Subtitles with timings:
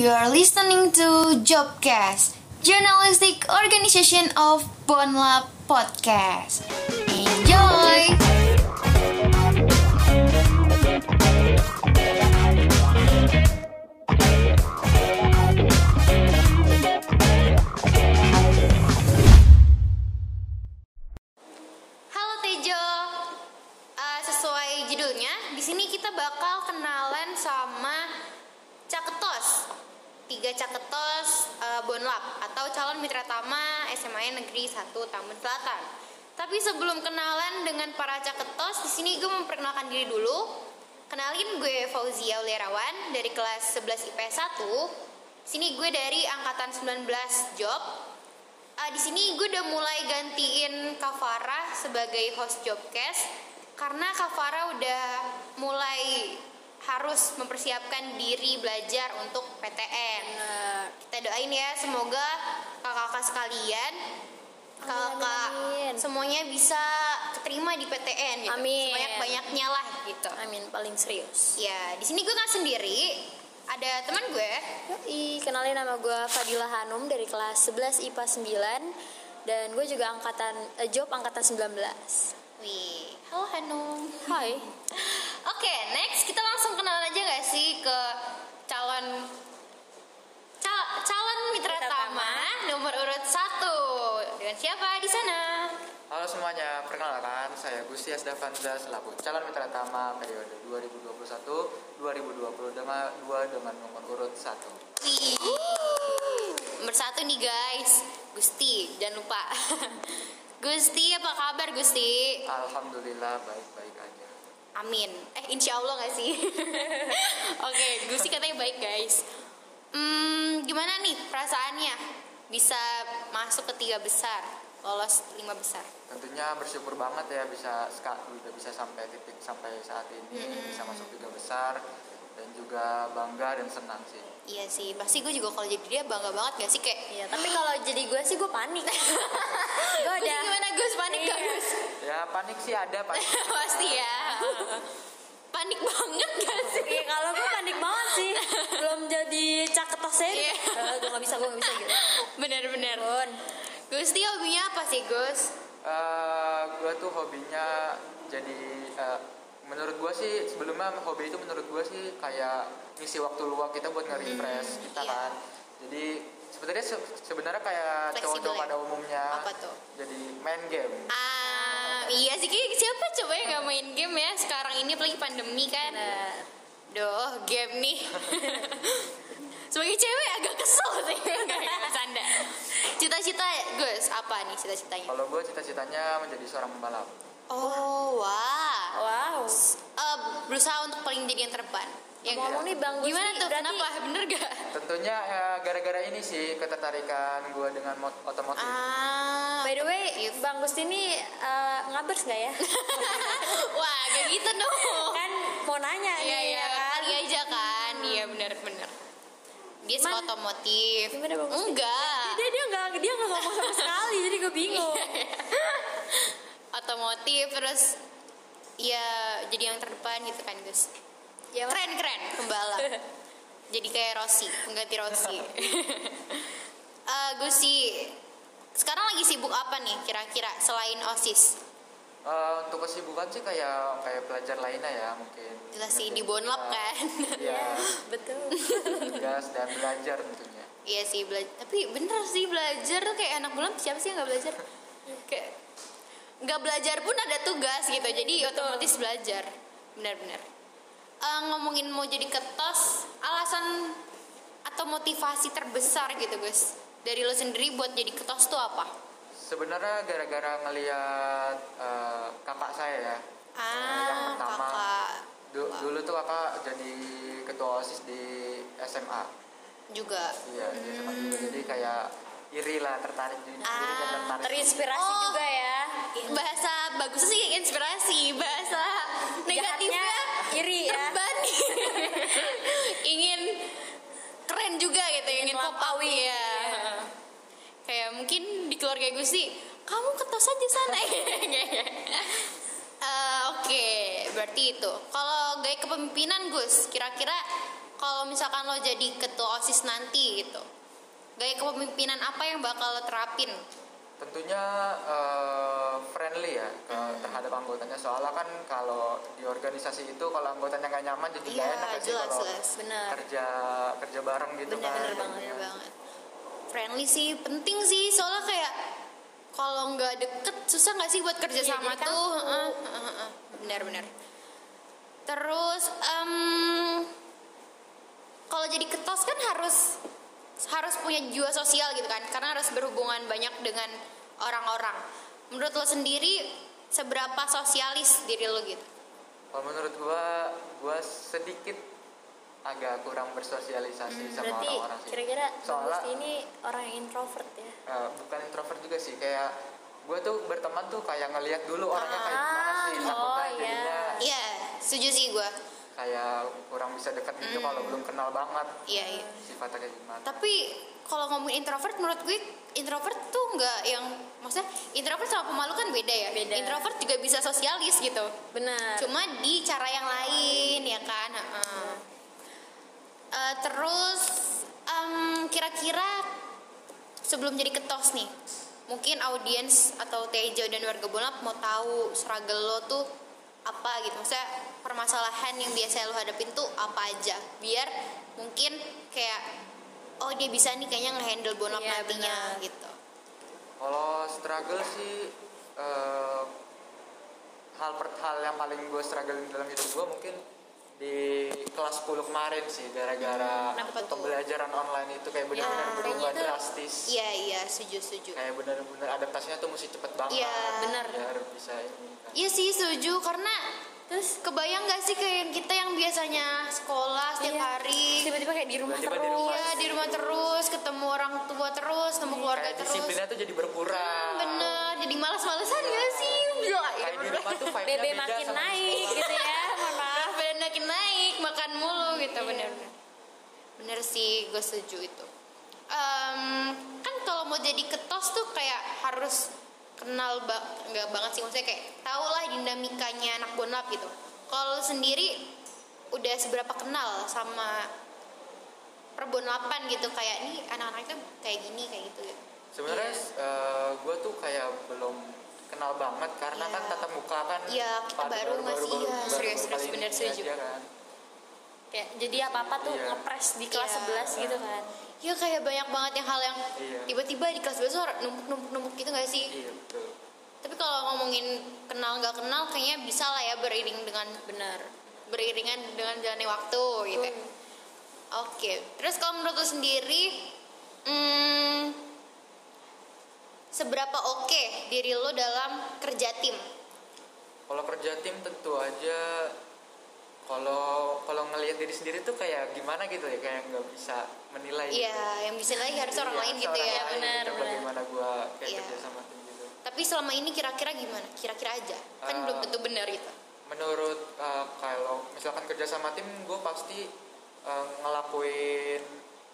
[0.00, 2.32] You're listening to Jobcast,
[2.64, 6.64] journalistic organization of Bonlab Podcast.
[33.20, 35.82] Calon mitra tama SMA Negeri 1 Tambun Selatan.
[36.40, 40.64] Tapi sebelum kenalan dengan para caketos, di sini gue memperkenalkan diri dulu.
[41.10, 45.44] Kenalin gue Fauzia Ulerawan dari kelas 11 IPS 1.
[45.44, 47.82] Sini gue dari angkatan 19 job
[48.80, 53.28] Ah, di sini gue udah mulai gantiin Kavara sebagai host Jobcast
[53.76, 55.04] karena Kavara udah
[55.60, 56.32] mulai
[56.88, 60.24] harus mempersiapkan diri belajar untuk PTN.
[60.96, 62.28] Kita doain ya semoga
[62.90, 63.94] kakak-kakak sekalian
[64.80, 65.50] kakak
[65.94, 66.80] semuanya bisa
[67.36, 68.56] keterima di PTN gitu.
[68.56, 68.90] Amin.
[68.90, 70.30] Sebanyak-banyaknya lah gitu.
[70.40, 71.60] Amin paling serius.
[71.60, 73.00] Ya, di sini gue nggak sendiri.
[73.70, 74.52] Ada teman gue.
[74.90, 80.54] Yoi, kenalin nama gue Fadila Hanum dari kelas 11 IPA 9 dan gue juga angkatan
[80.82, 81.70] eh, job angkatan 19.
[82.66, 83.98] Wih, halo Hanum.
[84.26, 84.58] Hai.
[85.54, 87.98] Oke, next kita langsung kenalan aja gak sih ke
[88.66, 89.49] calon cal-
[91.80, 92.36] tama
[92.68, 93.76] nomor urut satu
[94.36, 95.64] dengan siapa di sana?
[96.12, 103.72] Halo semuanya, perkenalkan saya Gusti Asdavanza selaku calon mitra tama periode 2021-2020 dengan dua dengan
[103.80, 105.08] nomor urut 1.
[105.08, 105.40] Wih,
[106.84, 108.04] nomor satu nih guys,
[108.36, 109.40] Gusti, jangan lupa.
[110.64, 112.44] Gusti, apa kabar Gusti?
[112.44, 114.28] Alhamdulillah baik-baik aja.
[114.84, 115.08] Amin.
[115.32, 116.36] Eh, insya Allah gak sih?
[117.72, 119.24] Oke, Gusti katanya baik guys.
[119.90, 121.94] Hmm, gimana nih perasaannya
[122.46, 122.78] bisa
[123.30, 124.42] masuk ke tiga besar,
[124.82, 125.82] lolos lima besar?
[126.06, 131.26] Tentunya bersyukur banget ya bisa udah bisa sampai titik sampai saat ini bisa masuk tiga
[131.30, 131.78] besar
[132.34, 134.22] dan juga bangga dan senang sih.
[134.46, 137.46] Iya sih, pasti gue juga kalau jadi dia bangga banget gak sih kayak Iya, tapi
[137.46, 138.82] kalau jadi gue sih gue panik.
[140.06, 140.92] gue Gus, udah gimana Gus?
[140.96, 141.46] Panik gak Iya.
[141.50, 141.66] Gus?
[142.00, 143.26] Ya panik sih ada panik.
[143.58, 144.14] pasti ya.
[145.50, 146.84] Panik banget gak sih?
[146.86, 148.30] Iya, kalau gue panik banget sih.
[148.72, 150.30] Belum jadi caketosnya.
[150.30, 150.54] Iya.
[150.56, 151.94] Eh, gue gak bisa, gue gak bisa gitu.
[152.36, 152.96] Bener-bener.
[152.96, 153.30] Bun.
[153.90, 155.40] Gusti hobinya apa sih Gus?
[155.80, 157.96] Eh, gue tuh hobinya
[158.26, 158.58] jadi
[158.92, 159.18] eh,
[159.64, 164.04] menurut gue sih sebelumnya hobi itu menurut gue sih kayak ngisi waktu luang kita buat
[164.04, 165.08] nge-refresh kita iya.
[165.08, 165.30] kan
[165.80, 166.04] jadi
[166.50, 168.60] sebenarnya se- sebenarnya kayak cowok-cowok ya?
[168.60, 169.74] pada umumnya Apa tuh?
[169.96, 171.39] jadi main game Ah,
[172.12, 175.92] iya sih siapa coba yang gak main game ya sekarang ini apalagi pandemi kan.
[175.92, 176.32] Nah,
[176.90, 177.98] Duh, game nih.
[179.72, 181.18] Sebagai cewek agak kesel sih.
[181.46, 182.24] Nggak, Bercanda.
[182.96, 185.06] Cita-cita Gus, apa nih cita-citanya?
[185.06, 187.06] kalau gue cita-citanya menjadi seorang pembalap
[187.46, 188.86] Oh, wah.
[188.96, 189.38] wow.
[189.42, 191.86] Eh, berusaha untuk paling jadi yang terdepan.
[192.20, 192.66] Ya Ngomong nggak?
[192.66, 193.48] nih Bang Gus Gimana tuh?
[193.48, 193.86] berarti- Kenapa?
[194.02, 194.50] Bener gak?
[194.70, 200.04] tentunya ya, gara-gara ini sih ketertarikan gue dengan mot- otomotif Ah, By the way,
[200.38, 202.52] Bang Gusti ini eh, ngabers gak ya?
[203.78, 204.76] wah, gak gitu dong.
[205.10, 205.30] kan
[205.64, 206.88] mau nanya Iya, nih iya, ya kan?
[206.94, 207.94] kali aja kan.
[208.00, 208.88] Iya, bener-bener.
[209.82, 211.06] Dia suka otomotif.
[211.10, 211.64] Gimana, Bang Gusti?
[211.66, 212.24] Enggak.
[212.34, 214.94] Dia dia nggak dia nggak ngomong sama sekali, jadi gue bingung.
[216.72, 217.82] otomotif terus
[218.76, 219.04] ya
[219.46, 220.88] jadi yang terdepan gitu kan Gus
[221.50, 222.78] Ya, keren keren pembalap
[223.74, 225.36] jadi kayak Rossi pengganti Rossi
[227.02, 228.06] Eh Gusi
[228.72, 231.58] sekarang lagi sibuk apa nih kira-kira selain osis?
[232.20, 235.52] Eh, untuk kesibukan sih kayak kayak pelajar lainnya ya mungkin.
[235.72, 236.68] Jelas sih di tugas.
[236.68, 236.94] kan.
[237.40, 237.64] Iya,
[238.12, 238.44] Betul.
[239.08, 240.64] tugas dan belajar tentunya.
[240.80, 244.28] Iya sih belajar tapi bener sih belajar tuh kayak anak bulan siapa sih yang nggak
[244.32, 244.54] belajar?
[245.26, 245.48] Kayak
[246.40, 249.44] nggak belajar pun ada tugas gitu jadi otomatis belajar.
[249.96, 250.40] Benar-benar
[251.20, 253.92] Eh, ngomongin mau jadi ketos alasan
[254.64, 258.84] atau motivasi terbesar gitu guys dari lo sendiri buat jadi ketos tuh apa?
[259.32, 263.18] Sebenarnya gara-gara ngelihat eh, kakak saya ya.
[263.50, 265.08] Yang ah pertama kakak.
[265.50, 266.94] Du- dulu tuh kakak jadi
[267.44, 268.22] ketua osis di
[268.80, 269.22] SMA
[269.90, 270.30] juga?
[270.48, 271.36] Iya di SMA juga.
[271.42, 272.02] Jadi kayak
[272.52, 274.42] iri lah tertarik jadi Ah, tertarik.
[274.44, 275.20] Terinspirasi Oh.
[275.24, 275.78] juga ya.
[276.30, 278.82] bahasa bagus sih inspirasi bahasa
[279.44, 280.06] negatifnya Jahatnya
[280.52, 280.90] iri ya.
[280.92, 281.54] terbani
[283.14, 283.40] ingin
[284.44, 286.26] keren juga gitu ingin pop up melampaui.
[286.26, 286.49] ya
[288.30, 289.50] mungkin di keluarga Gusti
[289.82, 291.00] kamu ketos aja sana
[293.00, 293.84] Eh, oke
[294.36, 297.32] berarti itu kalau gaya kepemimpinan Gus kira-kira
[297.96, 300.60] kalau misalkan lo jadi ketua osis nanti gitu
[301.34, 303.48] gaya kepemimpinan apa yang bakal lo terapin
[304.14, 304.62] tentunya
[305.00, 307.18] eh, friendly ya ke, Hmm.
[307.18, 311.74] terhadap anggotanya soalnya kan kalau di organisasi itu kalau anggotanya nggak nyaman jadi nggak Iya,
[311.74, 312.68] enak kan sih jelas, kalau jelas.
[312.76, 313.06] Benar.
[313.16, 313.44] kerja
[313.98, 315.40] kerja bareng gitu Bener, kan bener banget.
[315.40, 315.90] bener banget
[316.70, 318.14] friendly sih penting sih.
[318.14, 318.72] Soalnya kayak
[319.52, 322.08] kalau nggak deket susah nggak sih buat kerja Iya, sama jadi tuh?
[322.08, 322.38] Kaku.
[322.38, 323.30] Heeh, heeh, heeh.
[323.60, 324.06] benar-benar
[325.30, 326.32] terus em,
[328.50, 329.76] kalau jadi ketos kan harus
[330.74, 332.20] harus punya jiwa sosial gitu kan?
[332.34, 333.86] Karena harus berhubungan banyak dengan
[334.42, 334.96] orang-orang.
[335.54, 336.50] Menurut lo sendiri
[336.90, 338.82] seberapa sosialis diri lo gitu?
[339.54, 340.50] Kalau menurut gua
[340.82, 341.78] gua sedikit
[342.62, 347.70] agak kurang bersosialisasi sama Hmm, Berarti orang-orang sih kira-kira Soalnya- ini orang yang introvert ya?
[347.86, 349.50] Eh, bukan introvert juga sih kayak
[350.02, 353.54] gue tuh berteman tuh kayak ngelihat dulu orangnya kayak gimana sih Ah, takutnya oh, iya.
[353.54, 354.42] jadinya iya
[354.78, 355.48] setuju sih gue
[355.92, 356.32] kayak
[356.66, 357.66] kurang bisa dekat gitu Hmm.
[357.66, 360.52] kalau belum kenal banget iya iya sifatnya kayak gimana tapi
[361.02, 362.36] kalau ngomongin introvert menurut gue
[362.72, 364.04] introvert tuh nggak yang
[364.40, 366.54] maksudnya introvert sama pemalu kan beda ya Beda.
[366.56, 368.98] introvert juga bisa sosialis gitu Benar.
[368.98, 371.92] cuma di cara yang lain ya kan Heeh.
[373.30, 374.22] Eh, terus
[374.84, 376.26] em, kira-kira
[377.22, 378.26] sebelum jadi ketos nih
[378.90, 383.04] mungkin audiens atau Tejo dan warga Bonap mau tahu struggle lo tuh
[383.62, 384.18] apa gitu.
[384.18, 384.46] Maksudnya
[384.82, 387.38] permasalahan yang biasa lo hadapin tuh apa aja?
[387.62, 387.86] Biar
[388.34, 388.74] mungkin
[389.14, 389.42] kayak
[390.26, 392.64] oh dia bisa nih kayaknya ngehandle Bonap Iya, nantinya benar.
[392.66, 392.90] gitu.
[393.78, 395.30] Kalau struggle sih
[395.78, 396.42] eh,
[397.78, 400.34] hal per hal yang paling gue struggle dalam hidup gue mungkin
[401.00, 403.72] di kelas 10 kemarin sih gara-gara
[404.04, 409.08] pembelajaran online itu kayak benar-benar Ya, berubah tuh- drastis iya iya setuju setuju kayak benar-benar
[409.16, 410.52] adaptasinya tuh mesti cepet banget Iya.
[410.82, 411.04] Benar.
[411.08, 412.30] biar bisa ini kan.
[412.30, 413.54] Iya sih setuju karena
[414.06, 417.64] terus kebayang gak sih kayak kita yang biasanya sekolah setiap Iya.
[417.64, 419.38] hari Tiba-tiba kayak di rumah Tiba-tiba di terus.
[419.40, 419.56] rumah.
[419.56, 423.52] Iya di rumah terus ketemu orang tua terus ketemu keluarga kayak terus disiplinnya tuh jadi
[423.54, 428.52] berkurang bener jadi malas-malesan gak sih Enggak ya kayak di rumah tuh beda makin di
[428.52, 429.64] naik gitu ya.
[430.70, 432.70] Bener makin naik makan mulu gitu bener.
[433.82, 435.26] Bener sih gue setuju itu.
[435.90, 439.50] Em, kan kalau mau jadi ketos tuh kayak harus
[439.98, 440.56] kenal ba
[440.94, 444.06] nggak banget sih maksudnya kayak tau lah dinamikanya anak bonap gitu.
[444.46, 445.42] Kalau sendiri
[446.14, 447.90] udah seberapa kenal sama
[449.18, 450.06] perbonapan gitu?
[450.14, 452.20] Kayak nih anak-anak itu kayak gini kayak gitu.
[452.30, 453.10] Gitu sebenarnya
[454.06, 455.16] gue tuh kayak belum
[455.70, 456.74] kenal banget karena Iya.
[456.74, 459.86] kan tatap muka kan Iya, kita pada baru masih, baru- iya, baru- serius, baru serius,
[459.88, 460.42] bener, setuju.
[460.42, 460.80] aja kan.
[461.90, 463.04] Kayak jadi apa-apa tuh Iya.
[463.08, 463.98] ngepres di kelas Iya.
[464.00, 464.84] 11 gitu kan.
[465.20, 467.00] ya kayak banyak banget yang hal yang Iya.
[467.04, 470.16] tiba-tiba di kelas besar numpuk numpuk numpuk gitu gak sih iya betul
[470.60, 471.44] Tapi kalau ngomongin
[471.86, 474.80] kenal nggak kenal, kayaknya bisa lah ya beriring dengan Benar.
[475.26, 477.20] beriringan dengan jalannya waktu gitu.
[477.22, 477.48] Betul.
[478.38, 480.36] Oke, terus kalau menurut lo sendiri,
[481.02, 481.82] hmm,
[483.70, 486.56] seberapa oke diri lo dalam kerja tim?
[487.64, 489.46] kalau kerja tim tentu aja
[490.44, 495.06] kalau kalau ngelihat diri sendiri tuh kayak gimana gitu ya kayak nggak bisa menilai gitu.
[495.06, 496.90] Iya, yang bisa lagi harus orang Iya, lain gitu ya.
[496.90, 497.62] lain benar, gitu, benar.
[497.62, 498.78] bagaimana gue kayak Iya.
[498.82, 501.26] kerja sama tim gitu Tapi selama ini kira-kira gimana?
[501.32, 502.42] Kira-kira aja, kan Ah.
[502.42, 503.30] belum tentu benar itu.
[503.70, 507.06] menurut uh, kalau misalkan kerja sama tim gue pasti
[507.62, 508.98] uh, ngelakuin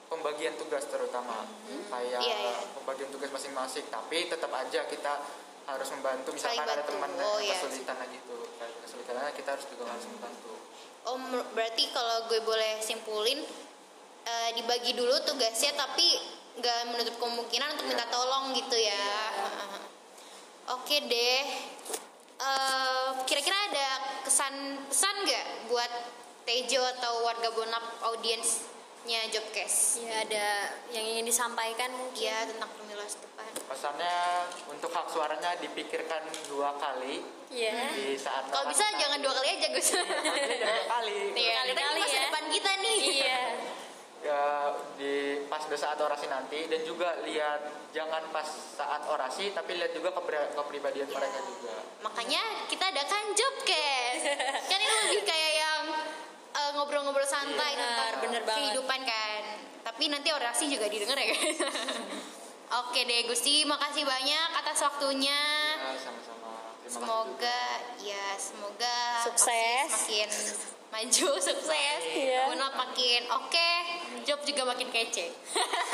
[0.06, 2.54] pembagian tugas terutama kayak Iya, iya.
[2.72, 5.12] pembagian tugas masing-masing tapi tetap aja kita
[5.66, 6.90] harus membantu misalkan Saling ada bantu.
[6.94, 7.54] teman Oh, yang iya.
[7.58, 8.36] kesulitan gitu
[8.80, 10.52] kesulitannya kita harus juga harus membantu
[11.04, 13.38] Oh, mer- berarti kalau gue boleh simpulin
[14.24, 16.18] eh, dibagi dulu tugasnya tapi
[16.56, 17.92] nggak menutup kemungkinan untuk Iya.
[17.92, 19.06] minta tolong gitu ya.
[20.68, 21.42] Oke deh.
[22.36, 23.88] Eh, kira-kira ada
[24.22, 24.54] kesan
[24.84, 25.92] pesan nggak buat
[26.42, 27.84] Tejo atau warga Bonap
[29.06, 30.02] audiensnya Jobcast?
[30.02, 30.46] Ya ada
[30.90, 32.26] yang ingin disampaikan mungkin.
[32.26, 33.46] Ya tentang pemilu depan.
[33.66, 34.18] pesannya
[34.68, 37.90] untuk hak suaranya dipikirkan dua kali Iya.
[37.92, 39.90] di saat Kalau bisa jangan dua kali aja Gus.
[39.90, 40.06] jangan
[40.58, 42.22] dua kali Iya, kita Kali-kali ini masa ya.
[42.26, 42.98] depan kita nih.
[43.16, 43.40] Iya.
[44.18, 44.42] ya
[44.96, 45.14] di
[45.46, 48.42] pas udah saat orasi nanti dan juga lihat jangan pas
[48.74, 51.14] saat orasi tapi lihat juga kepri- kepribadian Iya.
[51.16, 54.22] mereka juga Makanya kita adakan Jobcast.
[54.70, 55.52] kan ini lebih kayak
[56.76, 58.60] ngobrol-ngobrol santai Iya, tentang bener banget.
[58.62, 59.42] kehidupan kan.
[59.82, 61.58] Tapi nanti orasi juga didengar ya guys.
[62.82, 65.40] Oke deh Gusti, makasih banyak atas waktunya.
[65.72, 67.62] Ya, sama-sama terima kasih Semoga
[68.00, 69.90] ya semoga Sukses.
[69.92, 70.30] Makin
[70.86, 72.00] maju sukses.
[72.08, 72.46] Iya.
[72.48, 73.70] Unap makin oke,
[74.22, 75.30] job juga makin kece.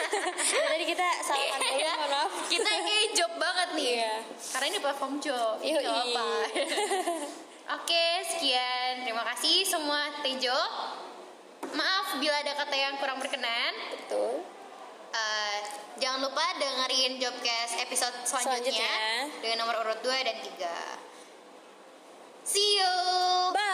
[0.71, 1.93] Tadi kita salaman dulu, Iya.
[1.95, 2.33] mohon maaf.
[2.47, 3.89] Kita kayak job banget nih.
[3.99, 4.15] Iya.
[4.49, 5.57] Karena ini platform job.
[5.59, 6.27] Gak apa.
[7.73, 9.01] Oke, sekian.
[9.01, 10.61] Terima kasih semua Tejo.
[11.73, 13.73] Maaf bila ada kata yang kurang berkenan.
[13.97, 14.45] Betul.
[15.13, 15.59] Uh,
[15.97, 19.41] jangan lupa dengerin Jobcast episode selanjutnya, selanjutnya.
[19.41, 22.45] dengan nomor urut 2 dan 3.
[22.45, 22.93] See you.
[23.57, 23.72] Bye.